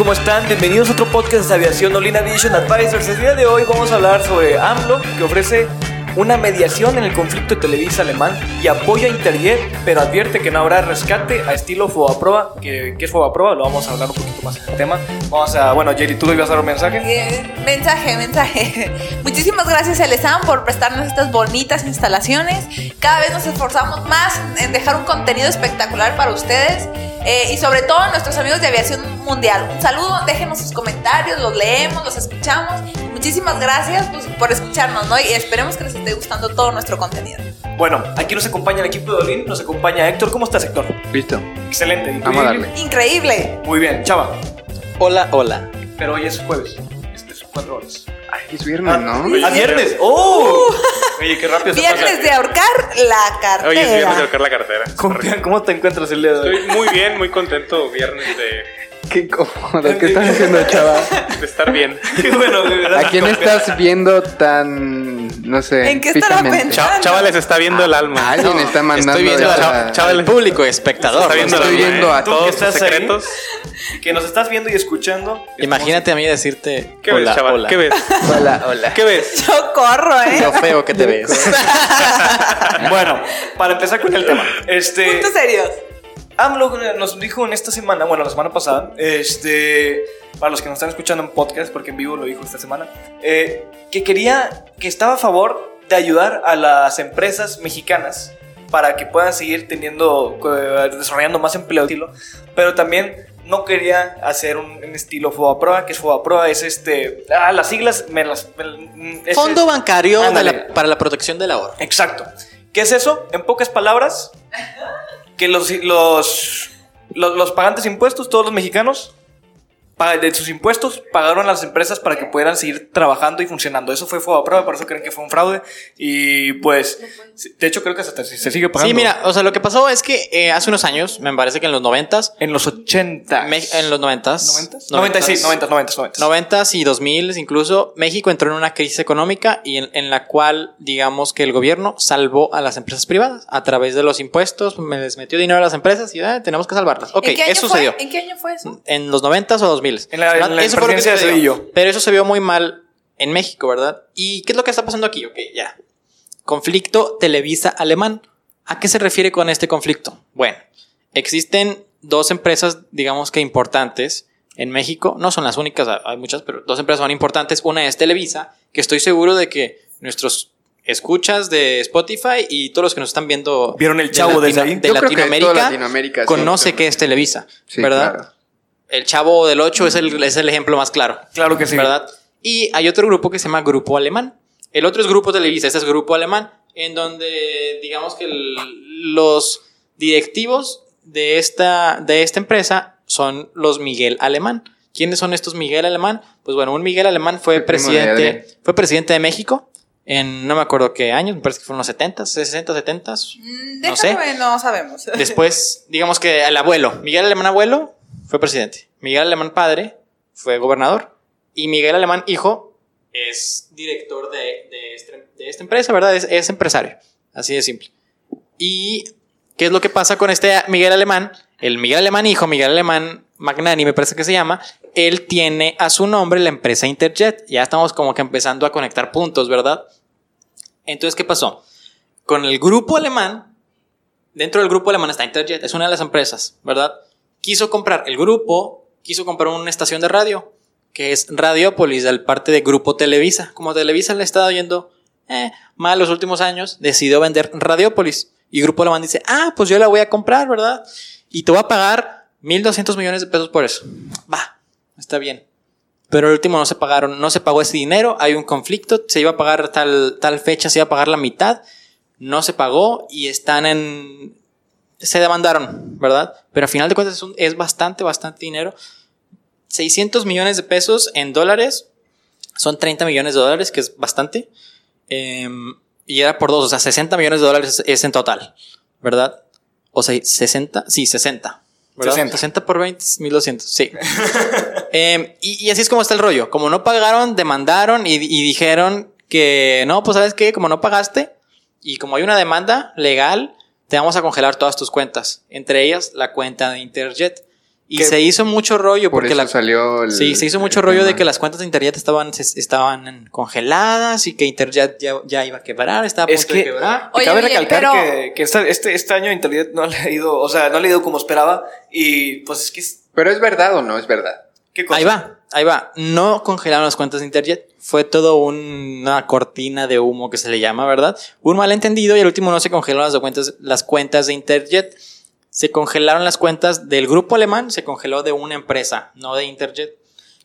¿Cómo 0.00 0.14
están? 0.14 0.46
Bienvenidos 0.46 0.88
a 0.88 0.92
otro 0.92 1.04
podcast 1.12 1.46
de 1.50 1.56
aviación 1.56 1.94
Olina 1.94 2.22
Vision 2.22 2.54
Advisors. 2.54 3.06
El 3.06 3.20
día 3.20 3.34
de 3.34 3.44
hoy 3.44 3.64
vamos 3.68 3.92
a 3.92 3.96
hablar 3.96 4.24
sobre 4.24 4.58
AMLO, 4.58 4.98
que 5.18 5.22
ofrece 5.22 5.68
una 6.16 6.38
mediación 6.38 6.96
en 6.96 7.04
el 7.04 7.12
conflicto 7.12 7.54
de 7.54 7.60
Televisa 7.60 8.00
alemán 8.00 8.32
y 8.62 8.68
apoyo 8.68 9.06
a 9.06 9.10
Interjet, 9.10 9.60
pero 9.84 10.00
advierte 10.00 10.40
que 10.40 10.50
no 10.50 10.60
habrá 10.60 10.80
rescate 10.80 11.42
a 11.42 11.52
estilo 11.52 11.90
Fobaproa. 11.90 12.54
¿Qué, 12.62 12.96
qué 12.98 13.04
es 13.04 13.10
Fobaproa? 13.10 13.54
Lo 13.54 13.64
vamos 13.64 13.88
a 13.88 13.92
hablar 13.92 14.08
un 14.08 14.14
poquito 14.14 14.40
más 14.42 14.56
en 14.56 14.70
el 14.70 14.76
tema. 14.78 14.98
Vamos 15.28 15.54
a, 15.54 15.74
bueno, 15.74 15.94
Jerry, 15.94 16.14
¿tú 16.14 16.24
le 16.28 16.32
ibas 16.32 16.48
a 16.48 16.52
dar 16.52 16.60
un 16.60 16.66
mensaje? 16.66 17.02
Eh, 17.04 17.54
mensaje, 17.66 18.16
mensaje. 18.16 18.90
Muchísimas 19.22 19.68
gracias 19.68 20.00
Elezam 20.00 20.40
por 20.46 20.64
prestarnos 20.64 21.06
estas 21.08 21.30
bonitas 21.30 21.84
instalaciones. 21.84 22.64
Cada 23.00 23.20
vez 23.20 23.34
nos 23.34 23.46
esforzamos 23.46 24.08
más 24.08 24.40
en 24.56 24.72
dejar 24.72 24.96
un 24.96 25.04
contenido 25.04 25.46
espectacular 25.46 26.16
para 26.16 26.32
ustedes. 26.32 26.88
Eh, 27.24 27.52
y 27.52 27.58
sobre 27.58 27.82
todo 27.82 27.98
a 27.98 28.08
nuestros 28.08 28.36
amigos 28.38 28.60
de 28.60 28.68
Aviación 28.68 29.02
Mundial. 29.24 29.68
Un 29.74 29.82
saludo, 29.82 30.20
déjenos 30.26 30.58
sus 30.58 30.72
comentarios, 30.72 31.38
los 31.40 31.56
leemos, 31.56 32.04
los 32.04 32.16
escuchamos. 32.16 32.80
Muchísimas 33.12 33.60
gracias 33.60 34.06
pues, 34.10 34.26
por 34.38 34.50
escucharnos, 34.50 35.06
¿no? 35.08 35.18
Y 35.20 35.32
esperemos 35.34 35.76
que 35.76 35.84
les 35.84 35.94
esté 35.94 36.14
gustando 36.14 36.48
todo 36.48 36.72
nuestro 36.72 36.96
contenido. 36.96 37.38
Bueno, 37.76 38.02
aquí 38.16 38.34
nos 38.34 38.46
acompaña 38.46 38.80
el 38.80 38.86
equipo 38.86 39.12
de 39.12 39.22
Olin, 39.22 39.46
nos 39.46 39.60
acompaña 39.60 40.08
Héctor. 40.08 40.30
¿Cómo 40.30 40.44
estás, 40.46 40.64
Héctor? 40.64 40.86
Listo. 41.12 41.40
Excelente. 41.66 42.18
Vamos 42.24 42.42
a 42.42 42.44
darle. 42.44 42.70
Increíble. 42.76 43.60
Muy 43.64 43.78
bien, 43.78 44.02
Chava. 44.02 44.30
Hola, 44.98 45.28
hola. 45.32 45.70
Pero 45.98 46.14
hoy 46.14 46.26
es 46.26 46.38
jueves. 46.40 46.76
Este 47.14 47.32
es 47.32 47.44
cuatro 47.52 47.76
horas. 47.76 48.04
Ay, 48.32 48.56
es 48.56 48.64
viernes, 48.64 48.98
¿no? 49.00 49.46
¿A 49.46 49.50
viernes? 49.50 49.96
¡Oh! 50.00 50.74
Oye, 51.20 51.38
qué 51.38 51.48
rápido 51.48 51.74
se 51.74 51.80
Viernes 51.80 52.10
pasa. 52.10 52.22
de 52.22 52.30
ahorcar 52.30 52.70
la 52.96 53.38
cartera. 53.40 53.68
Hoy 53.68 53.78
es 53.78 53.94
viernes 53.94 54.16
de 54.16 54.22
buscar 54.22 54.40
la 54.40 54.50
cartera. 54.50 54.84
¿Cómo, 54.96 55.18
cómo 55.42 55.62
te 55.62 55.72
encuentras 55.72 56.10
el 56.12 56.22
día 56.22 56.32
de 56.32 56.40
hoy? 56.40 56.56
Estoy 56.56 56.76
muy 56.76 56.88
bien, 56.88 57.18
muy 57.18 57.28
contento. 57.30 57.90
Viernes 57.90 58.36
de, 58.36 58.64
Qué 59.10 59.28
cómodo. 59.28 59.98
¿Qué 59.98 60.06
estás 60.06 60.28
haciendo, 60.30 60.62
chava? 60.66 60.94
de 61.40 61.46
estar 61.46 61.72
bien. 61.72 61.98
Qué 62.22 62.30
bueno, 62.30 62.62
de 62.62 62.76
verdad. 62.76 63.04
¿A 63.04 63.08
quién 63.10 63.26
estás 63.26 63.76
viendo 63.76 64.22
tan, 64.22 65.28
no 65.50 65.62
sé, 65.62 65.90
¿En 65.90 66.00
qué 66.00 66.10
estará 66.10 66.38
fijamente? 66.38 66.64
pensando? 66.66 66.92
Cha- 66.94 67.00
Chava 67.00 67.22
les 67.22 67.34
está 67.34 67.58
viendo 67.58 67.84
el 67.84 67.92
alma. 67.94 68.30
Alguien 68.30 68.58
está 68.58 68.82
mandando 68.82 69.12
Estoy 69.12 69.24
viendo 69.24 69.50
esa- 69.52 69.86
al, 69.86 69.92
Chava- 69.92 70.10
al 70.10 70.24
público, 70.24 70.64
espectador. 70.64 71.22
Está 71.22 71.34
viendo 71.34 71.56
estoy 71.56 71.68
el 71.76 71.76
alma, 71.76 71.88
viendo 71.88 72.08
¿eh? 72.08 72.12
a 72.18 72.24
Tú 72.24 72.30
que 72.30 72.36
todos 72.36 72.54
sus 72.54 72.62
estás 72.62 72.82
ahí. 72.82 72.88
secretos. 72.90 73.24
Que 74.02 74.12
nos 74.12 74.24
estás 74.24 74.48
viendo 74.50 74.68
y 74.70 74.74
escuchando. 74.74 75.44
Imagínate 75.58 76.12
a 76.12 76.14
mí 76.14 76.24
decirte 76.26 76.96
¿Qué 77.02 77.12
hola, 77.12 77.30
ves, 77.30 77.36
Chava? 77.36 77.52
hola. 77.54 77.68
¿Qué 77.68 77.76
ves? 77.76 77.94
Hola, 78.36 78.62
hola. 78.66 78.94
¿Qué 78.94 79.04
ves? 79.04 79.44
Yo 79.46 79.72
corro, 79.74 80.20
¿eh? 80.22 80.40
Lo 80.40 80.52
feo 80.52 80.84
que 80.84 80.94
te 80.94 81.06
ves. 81.06 81.50
Bueno, 82.88 83.20
para 83.56 83.72
empezar 83.74 84.00
con 84.00 84.14
el 84.14 84.24
tema. 84.26 84.44
Este. 84.66 85.12
Puntos 85.12 85.32
serios. 85.32 85.68
AMLO 86.44 86.70
nos 86.96 87.18
dijo 87.18 87.44
en 87.44 87.52
esta 87.52 87.70
semana, 87.70 88.04
bueno, 88.04 88.24
la 88.24 88.30
semana 88.30 88.50
pasada, 88.50 88.92
este, 88.96 90.04
para 90.38 90.50
los 90.50 90.62
que 90.62 90.68
nos 90.68 90.76
están 90.76 90.88
escuchando 90.88 91.22
en 91.24 91.30
podcast, 91.30 91.72
porque 91.72 91.90
en 91.90 91.96
vivo 91.96 92.16
lo 92.16 92.24
dijo 92.24 92.42
esta 92.44 92.58
semana, 92.58 92.88
eh, 93.22 93.64
que 93.90 94.02
quería, 94.04 94.64
que 94.78 94.88
estaba 94.88 95.14
a 95.14 95.16
favor 95.18 95.78
de 95.88 95.96
ayudar 95.96 96.42
a 96.44 96.56
las 96.56 96.98
empresas 96.98 97.58
mexicanas 97.60 98.32
para 98.70 98.96
que 98.96 99.04
puedan 99.06 99.32
seguir 99.32 99.66
teniendo, 99.68 100.38
eh, 100.56 100.90
desarrollando 100.96 101.38
más 101.38 101.54
empleo, 101.56 101.86
pero 102.54 102.74
también 102.74 103.26
no 103.44 103.64
quería 103.64 104.16
hacer 104.22 104.56
un, 104.56 104.70
un 104.76 104.94
estilo 104.94 105.32
FOBAPROA, 105.32 105.84
que 105.86 105.92
es 105.92 105.98
FOBAPROA, 105.98 106.48
es 106.50 106.62
este, 106.62 107.24
ah, 107.36 107.52
las 107.52 107.68
siglas, 107.68 108.04
me 108.10 108.24
las, 108.24 108.48
me- 108.56 109.22
es- 109.26 109.34
Fondo 109.34 109.66
bancario 109.66 110.20
de 110.30 110.44
la- 110.44 110.68
para 110.68 110.86
la 110.86 110.96
protección 110.98 111.38
del 111.38 111.50
ahorro. 111.50 111.74
Exacto. 111.80 112.24
¿Qué 112.72 112.82
es 112.82 112.92
eso? 112.92 113.26
En 113.32 113.42
pocas 113.42 113.68
palabras, 113.68 114.30
que 115.40 115.48
los, 115.48 115.70
los, 115.70 116.70
los, 117.14 117.52
pagantes 117.52 117.86
impuestos, 117.86 118.28
todos 118.28 118.44
los 118.44 118.52
mexicanos, 118.52 119.14
de 120.08 120.34
sus 120.34 120.48
impuestos, 120.48 121.02
pagaron 121.12 121.44
a 121.44 121.46
las 121.52 121.62
empresas 121.62 122.00
para 122.00 122.16
que 122.18 122.24
pudieran 122.26 122.56
seguir 122.56 122.90
trabajando 122.92 123.42
y 123.42 123.46
funcionando. 123.46 123.92
Eso 123.92 124.06
fue 124.06 124.20
fuego 124.20 124.40
a 124.40 124.44
prueba, 124.44 124.64
por 124.64 124.74
eso 124.74 124.86
creen 124.86 125.02
que 125.02 125.10
fue 125.10 125.22
un 125.24 125.30
fraude. 125.30 125.60
Y 125.98 126.54
pues, 126.54 126.98
de 127.58 127.66
hecho, 127.66 127.82
creo 127.82 127.94
que 127.94 128.00
hasta 128.00 128.24
se 128.24 128.36
se 128.38 128.50
sigue 128.50 128.68
pagando. 128.68 128.88
Sí, 128.88 128.94
mira, 128.94 129.20
o 129.24 129.32
sea, 129.32 129.42
lo 129.42 129.52
que 129.52 129.60
pasó 129.60 129.88
es 129.88 130.02
que 130.02 130.28
eh, 130.32 130.50
hace 130.52 130.70
unos 130.70 130.84
años, 130.84 131.20
me 131.20 131.34
parece 131.34 131.60
que 131.60 131.66
en 131.66 131.72
los 131.72 131.82
noventas, 131.82 132.32
En 132.40 132.52
los 132.52 132.66
80. 132.66 133.42
Me- 133.44 133.58
en 133.74 133.90
los 133.90 134.00
noventas, 134.00 134.46
¿Noventas? 134.54 134.90
90, 134.90 135.22
sí, 135.22 135.34
90, 135.42 135.66
90, 135.66 135.92
90. 135.96 136.20
noventas 136.20 136.74
y 136.74 136.84
dos 136.84 137.00
miles 137.00 137.36
incluso, 137.36 137.92
México 137.96 138.30
entró 138.30 138.50
en 138.50 138.56
una 138.56 138.72
crisis 138.74 138.98
económica 138.98 139.60
y 139.64 139.76
en, 139.76 139.90
en 139.92 140.10
la 140.10 140.26
cual, 140.26 140.74
digamos 140.78 141.32
que 141.32 141.42
el 141.42 141.52
gobierno 141.52 141.94
salvó 141.98 142.54
a 142.54 142.60
las 142.60 142.76
empresas 142.76 143.06
privadas 143.06 143.44
a 143.48 143.62
través 143.62 143.94
de 143.94 144.02
los 144.02 144.18
impuestos, 144.20 144.78
me 144.78 144.98
les 144.98 145.16
metió 145.16 145.38
dinero 145.38 145.58
a 145.58 145.62
las 145.62 145.74
empresas 145.74 146.14
y 146.14 146.20
ah, 146.20 146.42
tenemos 146.42 146.66
que 146.66 146.74
salvarlas. 146.74 147.10
Ok, 147.14 147.28
¿En 147.28 147.36
qué 147.36 147.42
año 147.42 147.52
eso 147.52 147.60
fue? 147.62 147.68
sucedió. 147.70 147.94
¿En 147.98 148.08
qué 148.10 148.18
año 148.18 148.36
fue 148.36 148.54
eso? 148.54 148.80
en 148.86 149.10
los 149.10 149.22
90 149.22 149.56
o 149.56 149.58
2000. 149.96 150.08
En 150.14 150.20
la- 150.20 150.46
en 150.46 150.56
la 150.56 150.64
eso 150.64 150.76
fue 150.78 150.88
lo 150.88 150.94
que 150.94 151.02
de 151.02 151.02
sucedió. 151.12 151.32
Cedillo. 151.34 151.70
Pero 151.74 151.90
eso 151.90 152.00
se 152.00 152.10
vio 152.10 152.24
muy 152.24 152.40
mal 152.40 152.82
en 153.18 153.32
México, 153.32 153.68
¿verdad? 153.68 154.02
¿Y 154.14 154.42
qué 154.42 154.52
es 154.52 154.56
lo 154.56 154.64
que 154.64 154.70
está 154.70 154.84
pasando 154.84 155.06
aquí? 155.06 155.24
Ok, 155.26 155.36
ya. 155.54 155.76
Conflicto 156.44 157.16
Televisa-Alemán. 157.20 158.22
¿A 158.66 158.78
qué 158.80 158.88
se 158.88 158.98
refiere 158.98 159.32
con 159.32 159.48
este 159.50 159.68
conflicto? 159.68 160.18
Bueno, 160.34 160.56
existen 161.12 161.84
dos 162.02 162.30
empresas, 162.30 162.78
digamos 162.92 163.30
que 163.30 163.40
importantes 163.40 164.26
en 164.56 164.70
México. 164.70 165.16
No 165.18 165.30
son 165.30 165.44
las 165.44 165.56
únicas, 165.56 165.88
hay 166.04 166.16
muchas, 166.16 166.42
pero 166.42 166.62
dos 166.66 166.78
empresas 166.78 167.00
son 167.02 167.10
importantes. 167.10 167.60
Una 167.64 167.84
es 167.86 167.96
Televisa, 167.96 168.54
que 168.72 168.80
estoy 168.80 169.00
seguro 169.00 169.34
de 169.34 169.48
que 169.48 169.80
nuestros 170.00 170.52
escuchas 170.84 171.50
de 171.50 171.80
Spotify 171.80 172.46
y 172.48 172.70
todos 172.70 172.84
los 172.84 172.94
que 172.94 173.00
nos 173.00 173.10
están 173.10 173.28
viendo 173.28 173.76
¿Vieron 173.78 174.00
el 174.00 174.10
Chavo 174.10 174.40
desde 174.40 174.60
ahí? 174.62 174.74
de 174.76 174.80
creo 174.80 174.94
que 174.94 175.00
Latinoamérica, 175.02 175.52
Latinoamérica, 175.52 176.22
sí. 176.22 176.26
conoce 176.26 176.74
qué 176.74 176.86
es 176.86 176.96
Televisa, 176.96 177.46
Sí, 177.66 177.82
¿verdad? 177.82 178.14
claro. 178.14 178.32
El 178.90 179.04
chavo 179.04 179.46
del 179.46 179.60
8 179.60 179.86
es 179.86 179.94
el, 179.94 180.22
es 180.22 180.36
el 180.36 180.48
ejemplo 180.48 180.76
más 180.76 180.90
claro. 180.90 181.18
Claro 181.34 181.56
que 181.56 181.66
sí. 181.66 181.76
¿Verdad? 181.76 182.08
Y 182.42 182.70
hay 182.74 182.88
otro 182.88 183.06
grupo 183.06 183.30
que 183.30 183.38
se 183.38 183.44
llama 183.44 183.62
Grupo 183.62 183.96
Alemán. 183.96 184.34
El 184.72 184.84
otro 184.86 185.02
es 185.02 185.08
Grupo 185.08 185.32
Televisa, 185.32 185.66
este 185.66 185.78
es 185.78 185.84
Grupo 185.84 186.14
Alemán, 186.14 186.50
en 186.74 186.94
donde 186.94 187.78
digamos 187.82 188.14
que 188.14 188.24
el- 188.24 188.54
los 189.14 189.60
directivos 189.96 190.84
de 191.04 191.38
esta, 191.38 192.00
de 192.00 192.22
esta 192.22 192.40
empresa 192.40 192.96
son 193.06 193.50
los 193.54 193.78
Miguel 193.78 194.16
Alemán. 194.20 194.64
¿Quiénes 194.94 195.18
son 195.18 195.34
estos 195.34 195.54
Miguel 195.54 195.84
Alemán? 195.84 196.20
Pues 196.42 196.54
bueno, 196.56 196.72
un 196.74 196.82
Miguel 196.82 197.06
Alemán 197.06 197.40
fue 197.40 197.60
presidente, 197.60 198.46
fue 198.64 198.74
presidente 198.74 199.12
de 199.12 199.18
México 199.20 199.70
en 200.06 200.46
no 200.48 200.56
me 200.56 200.62
acuerdo 200.62 200.92
qué 200.94 201.12
años, 201.12 201.36
me 201.36 201.42
parece 201.42 201.60
que 201.60 201.66
fueron 201.66 201.78
los 201.78 201.86
70, 201.86 202.26
60, 202.26 202.74
70. 202.74 203.12
Mm, 203.12 203.80
No 203.80 203.96
sé. 203.96 204.12
No 204.38 204.58
sabemos. 204.58 205.06
Después, 205.16 205.84
digamos 205.88 206.18
que 206.18 206.44
el 206.44 206.56
abuelo, 206.56 206.92
Miguel 207.02 207.24
Alemán 207.26 207.46
abuelo, 207.46 207.94
fue 208.30 208.38
presidente. 208.40 208.88
Miguel 209.00 209.22
Alemán 209.22 209.52
padre 209.52 209.96
fue 210.32 210.56
gobernador. 210.58 211.14
Y 211.54 211.68
Miguel 211.68 211.94
Alemán 211.96 212.24
hijo 212.26 212.78
es 213.12 213.68
director 213.72 214.30
de, 214.30 214.68
este- 214.94 215.28
de 215.36 215.48
esta 215.48 215.62
empresa, 215.64 215.92
¿verdad? 215.92 216.14
Es, 216.14 216.24
es 216.30 216.48
empresario. 216.48 216.96
Así 217.34 217.54
de 217.54 217.62
simple. 217.62 217.90
¿Y 218.56 219.04
qué 219.56 219.66
es 219.66 219.72
lo 219.72 219.80
que 219.80 219.90
pasa 219.90 220.16
con 220.16 220.30
este 220.30 220.54
Miguel 220.68 220.92
Alemán? 220.92 221.32
El 221.58 221.78
Miguel 221.78 221.98
Alemán 221.98 222.26
hijo, 222.26 222.46
Miguel 222.46 222.70
Alemán 222.70 223.24
Magnani, 223.36 223.84
me 223.84 223.92
parece 223.92 224.14
que 224.14 224.22
se 224.24 224.32
llama, 224.32 224.60
él 224.94 225.26
tiene 225.26 225.74
a 225.78 225.88
su 225.90 226.06
nombre 226.06 226.40
la 226.40 226.50
empresa 226.50 226.86
Interjet. 226.86 227.44
Ya 227.48 227.62
estamos 227.62 227.92
como 227.92 228.14
que 228.14 228.22
empezando 228.22 228.64
a 228.66 228.72
conectar 228.72 229.12
puntos, 229.12 229.48
¿verdad? 229.48 229.84
Entonces, 230.86 231.14
¿qué 231.16 231.24
pasó? 231.24 231.64
Con 232.24 232.44
el 232.44 232.58
grupo 232.58 232.96
alemán, 232.96 233.54
dentro 234.34 234.60
del 234.60 234.68
grupo 234.70 234.90
alemán 234.90 235.10
está 235.10 235.24
Interjet, 235.24 235.64
es 235.64 235.74
una 235.74 235.86
de 235.86 235.90
las 235.90 236.00
empresas, 236.00 236.58
¿verdad? 236.62 236.92
Quiso 237.40 237.70
comprar 237.70 238.04
el 238.06 238.16
grupo, 238.16 238.86
quiso 239.02 239.24
comprar 239.24 239.48
una 239.48 239.70
estación 239.70 240.00
de 240.00 240.08
radio, 240.08 240.52
que 240.92 241.12
es 241.12 241.26
Radiopolis, 241.30 242.02
del 242.02 242.24
parte 242.24 242.52
de 242.52 242.60
Grupo 242.60 242.96
Televisa. 242.96 243.52
Como 243.54 243.74
Televisa 243.74 244.14
le 244.14 244.24
estaba 244.24 244.50
yendo 244.52 244.90
eh, 245.28 245.52
mal 245.76 245.98
los 245.98 246.10
últimos 246.10 246.40
años, 246.40 246.78
decidió 246.80 247.20
vender 247.20 247.50
Radiopolis. 247.54 248.32
Y 248.50 248.62
Grupo 248.62 248.82
Alemán 248.82 249.02
dice, 249.02 249.22
ah, 249.26 249.54
pues 249.56 249.68
yo 249.68 249.78
la 249.78 249.86
voy 249.86 250.00
a 250.00 250.08
comprar, 250.08 250.48
¿verdad? 250.48 250.84
Y 251.30 251.44
te 251.44 251.52
voy 251.52 251.60
a 251.60 251.68
pagar 251.68 252.28
1200 252.40 252.96
millones 252.96 253.20
de 253.20 253.28
pesos 253.28 253.48
por 253.48 253.64
eso. 253.64 253.84
Va, 254.32 254.60
está 254.98 255.18
bien. 255.18 255.46
Pero 256.08 256.26
el 256.26 256.32
último 256.32 256.58
no 256.58 256.66
se 256.66 256.74
pagaron, 256.74 257.20
no 257.20 257.30
se 257.30 257.40
pagó 257.40 257.62
ese 257.62 257.76
dinero, 257.76 258.16
hay 258.18 258.34
un 258.34 258.42
conflicto, 258.42 259.04
se 259.06 259.20
iba 259.20 259.30
a 259.30 259.36
pagar 259.36 259.70
tal, 259.70 260.18
tal 260.20 260.40
fecha, 260.40 260.68
se 260.68 260.80
iba 260.80 260.86
a 260.86 260.88
pagar 260.88 261.06
la 261.06 261.16
mitad, 261.16 261.62
no 262.18 262.42
se 262.42 262.52
pagó 262.52 263.06
y 263.10 263.28
están 263.28 263.64
en... 263.64 264.39
Se 265.00 265.18
demandaron, 265.18 265.98
¿verdad? 265.98 266.34
Pero 266.52 266.64
al 266.66 266.68
final 266.68 266.88
de 266.88 266.94
cuentas 266.94 267.16
es, 267.16 267.22
un- 267.22 267.34
es 267.36 267.56
bastante, 267.56 268.04
bastante 268.04 268.40
dinero. 268.40 268.74
600 269.68 270.26
millones 270.26 270.56
de 270.56 270.62
pesos 270.62 271.10
en 271.14 271.32
dólares 271.32 271.86
son 272.56 272.78
30 272.78 273.04
millones 273.06 273.34
de 273.34 273.40
dólares, 273.40 273.70
que 273.70 273.80
es 273.80 273.96
bastante. 273.96 274.50
Em, 275.08 275.74
y 276.06 276.20
era 276.20 276.38
por 276.38 276.50
dos, 276.50 276.64
o 276.64 276.68
sea, 276.68 276.78
60 276.78 277.16
millones 277.16 277.40
de 277.40 277.46
dólares 277.46 277.82
es 277.86 278.04
en 278.04 278.12
total, 278.12 278.54
¿verdad? 279.00 279.42
O 279.92 280.02
sea, 280.02 280.18
60, 280.22 280.84
sí, 280.88 281.06
60. 281.06 281.62
¿verdad? 281.96 282.12
60. 282.14 282.32
60 282.36 282.66
por 282.66 282.78
20, 282.78 283.04
1200, 283.18 283.68
sí. 283.68 283.90
Em, 284.92 285.34
y, 285.40 285.64
y 285.66 285.70
así 285.70 285.82
es 285.82 285.88
como 285.88 286.02
está 286.02 286.14
el 286.14 286.20
rollo. 286.20 286.50
Como 286.50 286.68
no 286.68 286.82
pagaron, 286.82 287.36
demandaron 287.36 288.06
y, 288.06 288.14
y 288.14 288.42
dijeron 288.42 289.12
que 289.28 289.84
no, 289.86 290.02
pues 290.02 290.16
sabes 290.16 290.34
qué, 290.34 290.52
como 290.52 290.68
no 290.68 290.80
pagaste 290.80 291.30
y 291.80 291.96
como 291.98 292.16
hay 292.16 292.24
una 292.24 292.36
demanda 292.36 292.92
legal, 292.96 293.54
te 293.90 293.96
vamos 293.98 294.16
a 294.16 294.22
congelar 294.22 294.56
todas 294.56 294.76
tus 294.76 294.90
cuentas, 294.90 295.42
entre 295.50 295.82
ellas 295.84 296.12
la 296.14 296.32
cuenta 296.32 296.70
de 296.70 296.78
Interjet. 296.78 297.44
Y 297.92 297.98
Que- 297.98 298.04
se 298.04 298.20
hizo 298.20 298.44
mucho 298.44 298.78
rollo 298.78 299.10
Por 299.10 299.16
porque 299.22 299.32
eso 299.32 299.42
la, 299.42 299.48
salió 299.48 300.04
el- 300.04 300.12
Sí, 300.12 300.36
se 300.36 300.46
hizo 300.46 300.60
mucho 300.60 300.80
rollo 300.80 301.00
de 301.00 301.06
tema. 301.06 301.16
que 301.18 301.24
las 301.24 301.40
cuentas 301.40 301.58
de 301.58 301.64
Interjet 301.64 301.96
estaban, 301.96 302.30
estaban 302.38 303.26
congeladas 303.32 304.28
y 304.28 304.36
que 304.36 304.44
Interjet 304.44 304.96
ya, 305.00 305.16
ya 305.26 305.44
iba 305.44 305.56
a 305.58 305.62
quebrar, 305.64 306.04
estaba 306.04 306.30
a 306.30 306.32
Es 306.34 306.42
punto 306.46 306.54
de 306.54 306.64
que 306.64 306.70
quebrar. 306.70 307.10
Oye, 307.14 307.24
cabe 307.24 307.40
oye, 307.40 307.48
recalcar 307.48 307.80
pero- 307.80 307.92
que, 307.92 308.32
que 308.36 308.42
esta- 308.44 308.66
este, 308.68 308.94
este 308.94 309.12
año 309.12 309.32
Internet 309.32 309.70
no 309.74 309.86
le 309.86 309.96
ha 309.96 310.08
ido, 310.08 310.38
o 310.38 310.48
sea, 310.48 310.68
no 310.68 310.78
le 310.78 310.86
ha 310.86 310.90
ido 310.92 311.02
como 311.02 311.18
esperaba 311.18 311.64
y 311.90 312.36
pues 312.44 312.60
es 312.62 312.70
que 312.70 312.78
es- 312.78 313.00
Pero 313.12 313.28
es 313.32 313.40
verdad 313.40 313.74
o 313.76 313.82
no 313.82 313.98
es 313.98 314.06
verdad. 314.06 314.40
¿Qué 314.82 314.86
cosa? 314.86 314.98
Ahí 314.98 315.04
va, 315.04 315.38
ahí 315.52 315.64
va. 315.64 315.92
No 315.96 316.42
congelaron 316.42 316.84
las 316.84 316.96
cuentas 316.96 317.20
de 317.20 317.26
Interjet. 317.26 317.68
Fue 317.78 318.04
todo 318.04 318.36
un- 318.36 319.00
una 319.02 319.26
cortina 319.26 319.86
de 319.86 319.98
humo 319.98 320.30
que 320.30 320.36
se 320.36 320.48
le 320.50 320.60
llama, 320.60 320.86
¿verdad? 320.86 321.16
Un 321.42 321.56
malentendido 321.56 322.16
y 322.16 322.20
al 322.20 322.26
último 322.26 322.50
no 322.50 322.60
se 322.60 322.70
congelaron 322.70 323.10
las 323.12 323.20
cuentas, 323.20 323.54
las 323.60 323.82
cuentas 323.84 324.26
de 324.26 324.34
Interjet. 324.34 324.96
Se 325.50 325.70
congelaron 325.70 326.24
las 326.24 326.38
cuentas 326.38 326.88
del 326.88 327.06
grupo 327.08 327.34
alemán, 327.34 327.70
se 327.70 327.82
congeló 327.82 328.22
de 328.22 328.32
una 328.32 328.54
empresa, 328.54 329.10
no 329.14 329.34
de 329.34 329.44
Interjet. 329.44 329.96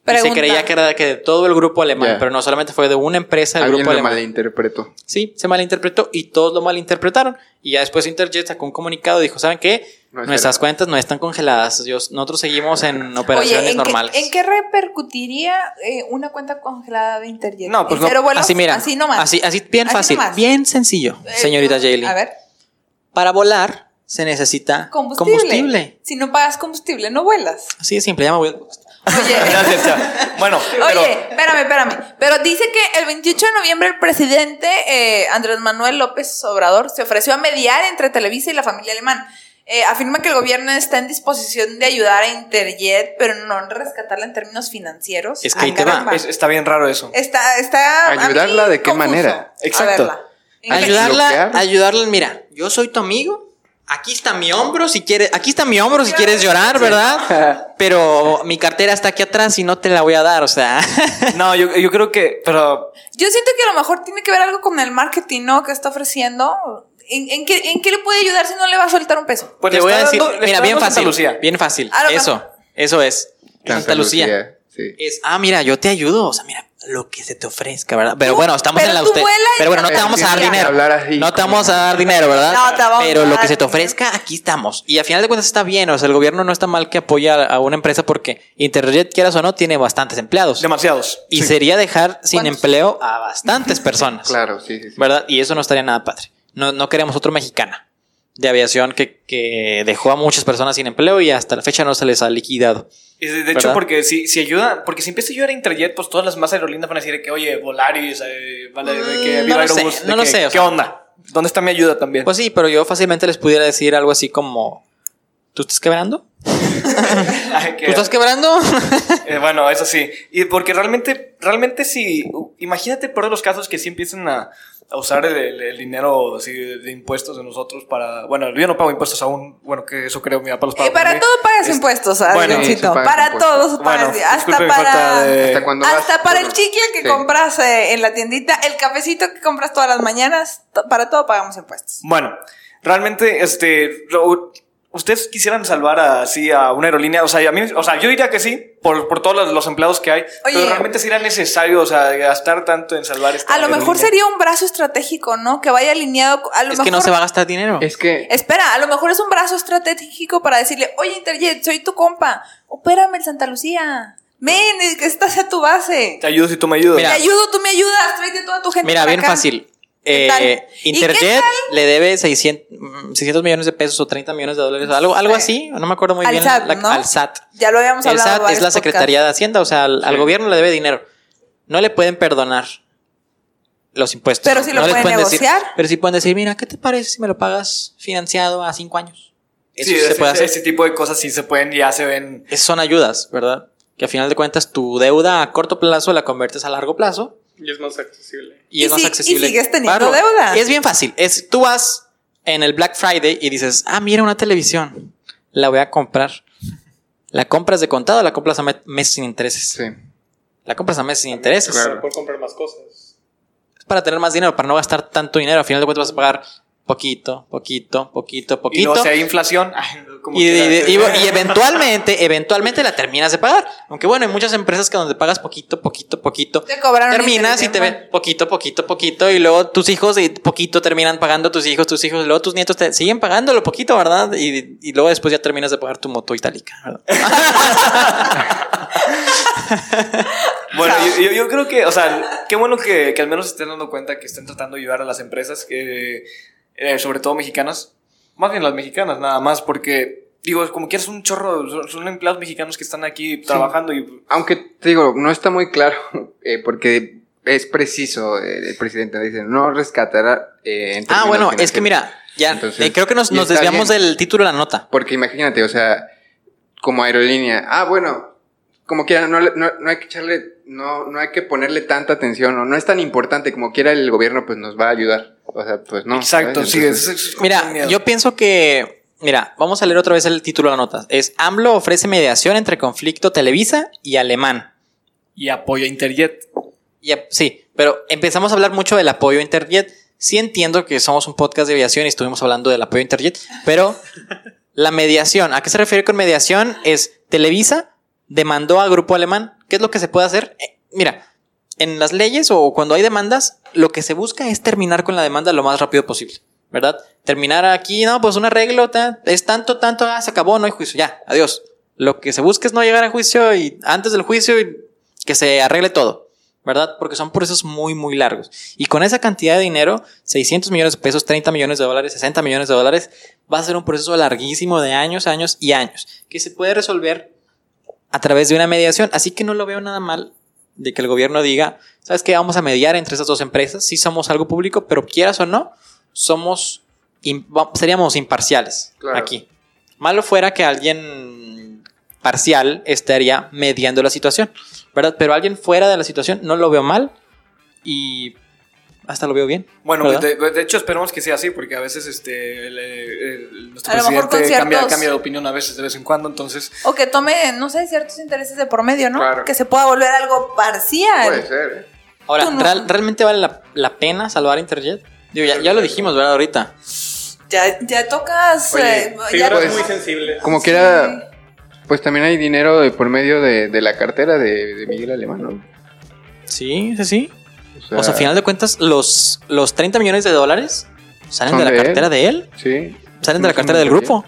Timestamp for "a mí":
147.48-147.62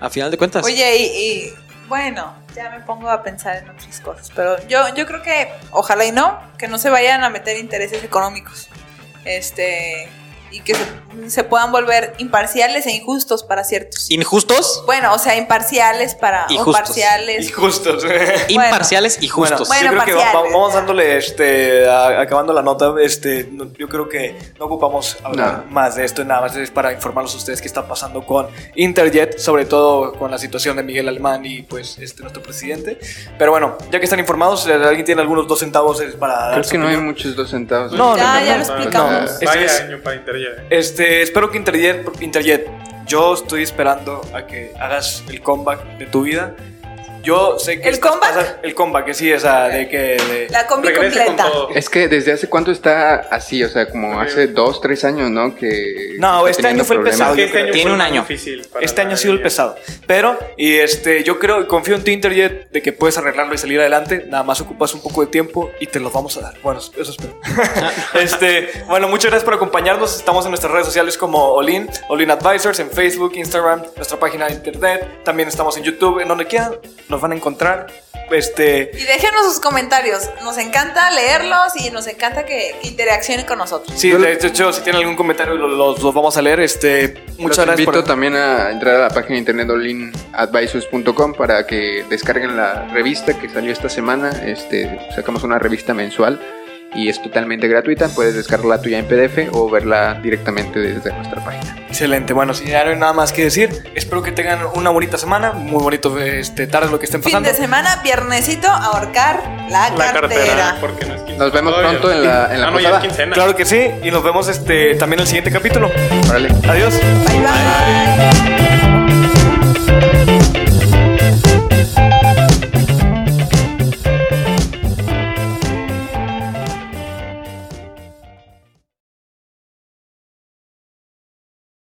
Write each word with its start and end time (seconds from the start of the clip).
A 0.00 0.10
final 0.10 0.30
de 0.30 0.36
cuentas. 0.38 0.64
Oye, 0.64 0.96
y, 0.96 1.02
y, 1.04 1.54
bueno, 1.88 2.34
ya 2.54 2.70
me 2.70 2.80
pongo 2.80 3.08
a 3.08 3.22
pensar 3.22 3.56
en 3.56 3.70
otras 3.70 4.00
cosas. 4.00 4.30
Pero 4.34 4.56
yo, 4.68 4.94
yo 4.94 5.06
creo 5.06 5.22
que, 5.22 5.48
ojalá 5.70 6.04
y 6.04 6.12
no, 6.12 6.38
que 6.58 6.68
no 6.68 6.78
se 6.78 6.90
vayan 6.90 7.24
a 7.24 7.30
meter 7.30 7.56
intereses 7.58 8.02
económicos. 8.04 8.68
Este. 9.24 10.08
Y 10.50 10.60
que 10.60 10.74
se, 10.74 11.30
se 11.30 11.42
puedan 11.42 11.72
volver 11.72 12.14
imparciales 12.18 12.86
e 12.86 12.92
injustos 12.92 13.42
para 13.42 13.64
ciertos. 13.64 14.08
Injustos, 14.10 14.84
Bueno, 14.86 15.12
o 15.12 15.18
sea, 15.18 15.36
imparciales 15.36 16.14
para. 16.14 16.46
Y 16.48 16.56
o 16.58 16.64
justos. 16.64 16.82
parciales. 16.86 17.48
Y 17.48 17.50
justos. 17.52 18.04
imparciales 18.48 19.18
y 19.20 19.28
justos. 19.28 19.66
Bueno, 19.68 19.92
yo 19.94 20.02
creo 20.04 20.16
que 20.18 20.24
vamos 20.32 20.74
dándole, 20.74 21.16
este, 21.16 21.88
a- 21.88 22.20
acabando 22.20 22.52
la 22.52 22.62
nota, 22.62 22.94
este, 23.00 23.48
no- 23.50 23.72
yo 23.76 23.88
creo 23.88 24.08
que 24.08 24.36
no 24.58 24.66
ocupamos 24.66 25.16
hablar 25.24 25.64
No. 25.66 25.72
más 25.72 25.96
de 25.96 26.04
esto, 26.04 26.24
nada 26.24 26.42
más 26.42 26.56
es 26.56 26.70
para 26.70 26.92
informarlos 26.92 27.34
a 27.34 27.38
ustedes 27.38 27.60
qué 27.60 27.66
está 27.66 27.88
pasando 27.88 28.24
con 28.24 28.46
Interjet, 28.76 29.38
sobre 29.38 29.64
todo 29.66 30.12
con 30.14 30.30
la 30.30 30.38
situación 30.38 30.76
de 30.76 30.82
Miguel 30.84 31.08
Alemán 31.08 31.44
y 31.44 31.62
pues 31.62 31.98
este 31.98 32.22
nuestro 32.22 32.42
presidente. 32.42 32.98
Pero 33.38 33.50
bueno, 33.50 33.76
ya 33.90 33.98
que 33.98 34.04
están 34.04 34.20
informados, 34.20 34.66
eh, 34.68 34.74
alguien 34.74 35.04
tiene 35.04 35.20
algunos 35.20 35.48
dos 35.48 35.58
centavos 35.58 36.00
eh, 36.00 36.06
para 36.18 36.34
dar 36.34 36.50
Creo 36.52 36.64
su 36.64 36.70
que 36.70 36.78
no 36.78 36.86
hay 36.88 36.96
muchos 36.96 37.34
dos 37.34 37.50
centavos. 37.50 37.90
No, 37.92 38.16
Ya, 38.16 38.40
no, 38.40 38.46
ya 38.46 38.52
no, 38.58 38.58
lo 38.62 38.66
no, 38.68 38.74
explicamos. 38.74 39.12
no. 39.40 39.46
Vaya 39.46 39.64
Es- 39.64 39.80
año 39.80 39.98
para 40.02 40.16
Interjet. 40.16 40.43
Este, 40.70 41.22
espero 41.22 41.50
que 41.50 41.58
Interjet, 41.58 42.06
Interjet, 42.20 42.68
yo 43.06 43.34
estoy 43.34 43.62
esperando 43.62 44.22
a 44.32 44.46
que 44.46 44.72
hagas 44.78 45.24
el 45.28 45.40
comeback 45.40 45.98
de 45.98 46.06
tu 46.06 46.22
vida. 46.22 46.54
Yo 47.24 47.58
sé 47.58 47.80
que 47.80 47.88
¿El 47.88 48.00
comeback? 48.00 48.20
pasando- 48.34 48.58
el 48.62 48.74
comeback, 48.74 49.04
que 49.06 49.14
sí, 49.14 49.32
esa 49.32 49.68
de 49.68 49.88
que 49.88 49.98
de- 49.98 50.46
La 50.50 50.66
combi 50.66 50.92
con 50.92 51.02
completa. 51.04 51.46
Es 51.74 51.88
que 51.88 52.06
desde 52.08 52.32
hace 52.32 52.48
cuánto 52.48 52.70
está 52.70 53.14
así, 53.30 53.62
o 53.64 53.68
sea, 53.68 53.88
como 53.88 54.20
hace 54.20 54.46
dos, 54.48 54.80
tres 54.80 55.04
años, 55.04 55.30
¿no? 55.30 55.54
Que 55.56 56.14
No, 56.18 56.46
este 56.46 56.66
año 56.66 56.84
fue 56.84 56.96
el 56.96 57.02
pesado. 57.02 57.34
Este 57.34 57.58
año 57.62 57.72
Tiene 57.72 57.88
fue 57.90 57.92
un 57.94 58.00
año. 58.00 58.20
difícil 58.22 58.66
para 58.72 58.84
Este 58.84 59.00
año 59.00 59.14
ha 59.14 59.16
sido 59.16 59.32
el 59.34 59.42
pesado. 59.42 59.76
Pero, 60.06 60.38
y 60.56 60.74
este, 60.74 61.24
yo 61.24 61.38
creo, 61.38 61.66
confío 61.66 61.94
en 61.96 62.04
ti, 62.04 62.12
Interjet, 62.12 62.70
de 62.70 62.82
que 62.82 62.92
puedes 62.92 63.16
arreglarlo 63.18 63.54
y 63.54 63.58
salir 63.58 63.80
adelante. 63.80 64.24
Nada 64.28 64.42
más 64.44 64.60
ocupas 64.60 64.92
un 64.94 65.00
poco 65.02 65.22
de 65.22 65.28
tiempo 65.28 65.70
y 65.80 65.86
te 65.86 66.00
los 66.00 66.12
vamos 66.12 66.36
a 66.36 66.40
dar. 66.42 66.54
Bueno, 66.62 66.78
eso 66.80 67.10
espero. 67.10 67.38
este, 68.14 68.70
bueno, 68.86 69.08
muchas 69.08 69.30
gracias 69.30 69.44
por 69.44 69.54
acompañarnos. 69.54 70.16
Estamos 70.16 70.44
en 70.44 70.50
nuestras 70.50 70.72
redes 70.72 70.86
sociales 70.86 71.16
como 71.18 71.52
Olin, 71.52 71.88
Olin 72.08 72.30
Advisors, 72.30 72.78
en 72.80 72.90
Facebook, 72.90 73.32
Instagram, 73.36 73.82
nuestra 73.96 74.18
página 74.18 74.46
de 74.46 74.54
internet. 74.54 75.22
También 75.24 75.48
estamos 75.48 75.76
en 75.76 75.82
YouTube, 75.84 76.20
en 76.20 76.28
donde 76.28 76.46
quieran, 76.46 76.72
nos 77.14 77.20
van 77.22 77.32
a 77.32 77.36
encontrar. 77.36 77.86
Este, 78.30 78.90
Y 78.94 79.04
déjenos 79.04 79.44
sus 79.44 79.60
comentarios. 79.60 80.28
Nos 80.42 80.56
encanta 80.58 81.10
leerlos 81.10 81.76
y 81.76 81.90
nos 81.90 82.06
encanta 82.06 82.44
que, 82.44 82.74
interaccionen 82.82 83.44
con 83.46 83.58
nosotros. 83.58 83.96
sí, 83.98 84.10
de 84.10 84.32
hecho, 84.32 84.72
si 84.72 84.80
tienen 84.82 85.02
algún 85.02 85.14
comentario, 85.14 85.54
lo- 85.54 85.68
los, 85.68 86.02
los 86.02 86.14
vamos 86.14 86.36
a 86.36 86.42
leer. 86.42 86.60
Este, 86.60 87.14
muchas 87.38 87.58
Los 87.58 87.66
gracias 87.66 87.80
invito 87.80 87.92
por. 87.92 88.04
también 88.04 88.34
a 88.34 88.70
entrar 88.70 88.96
a 88.96 88.98
la 89.00 89.10
página 89.10 89.34
de 89.34 89.38
internet 89.38 89.68
olinadvisors.com 89.70 91.34
para 91.34 91.66
que 91.66 92.04
descarguen 92.08 92.56
la 92.56 92.86
revista 92.92 93.38
que 93.38 93.48
salió 93.48 93.72
esta 93.72 93.88
semana. 93.88 94.30
Este, 94.46 94.98
sacamos 95.14 95.42
una 95.44 95.58
revista 95.58 95.92
mensual 95.94 96.40
y 96.94 97.08
es 97.08 97.20
totalmente 97.22 97.68
gratuita. 97.68 98.08
Puedes 98.08 98.34
descargarla 98.34 98.80
tuya 98.80 98.98
en 98.98 99.06
PDF 99.06 99.48
o 99.52 99.68
verla 99.70 100.14
directamente 100.22 100.78
desde 100.80 101.12
nuestra 101.12 101.44
página. 101.44 101.76
Excelente. 101.88 102.32
Bueno, 102.32 102.54
si 102.54 102.66
ya 102.66 102.84
no 102.84 102.90
hay 102.90 102.96
nada 102.96 103.12
más 103.12 103.32
que 103.32 103.44
decir, 103.44 103.70
espero 103.94 104.22
que 104.22 104.32
tengan 104.32 104.60
una 104.74 104.90
bonita 104.90 105.16
semana. 105.18 105.52
Muy 105.52 105.82
bonito 105.82 106.18
este, 106.18 106.66
tarde 106.66 106.90
lo 106.90 106.98
que 106.98 107.04
estén 107.06 107.22
Fin 107.22 107.32
pasando. 107.32 107.48
de 107.50 107.54
semana, 107.56 108.00
viernesito, 108.02 108.68
ahorcar 108.68 109.42
la, 109.70 109.90
La 109.90 110.12
cartera. 110.12 110.20
cartera, 110.20 110.76
porque 110.80 111.06
no 111.06 111.14
es 111.14 111.20
quincena. 111.22 111.44
Nos 111.44 111.52
vemos 111.52 111.72
Todavía 111.74 111.98
pronto 112.00 112.12
en 112.12 112.24
la- 112.24 112.54
en 112.54 112.60
la 112.60 112.66
Ah, 112.68 112.70
no, 112.70 112.80
ya 112.80 112.88
es 112.88 112.92
posada. 112.94 113.00
quincena. 113.02 113.32
Claro 113.34 113.56
que 113.56 113.64
sí, 113.64 113.90
y 114.02 114.10
nos 114.10 114.22
vemos 114.24 114.48
este, 114.48 114.94
también 114.96 115.20
en 115.20 115.22
el 115.22 115.26
siguiente 115.28 115.50
capítulo. 115.52 115.90
Órale. 116.28 116.48
Adiós. 116.68 116.94
Bye 117.26 117.40
bye. 117.40 118.83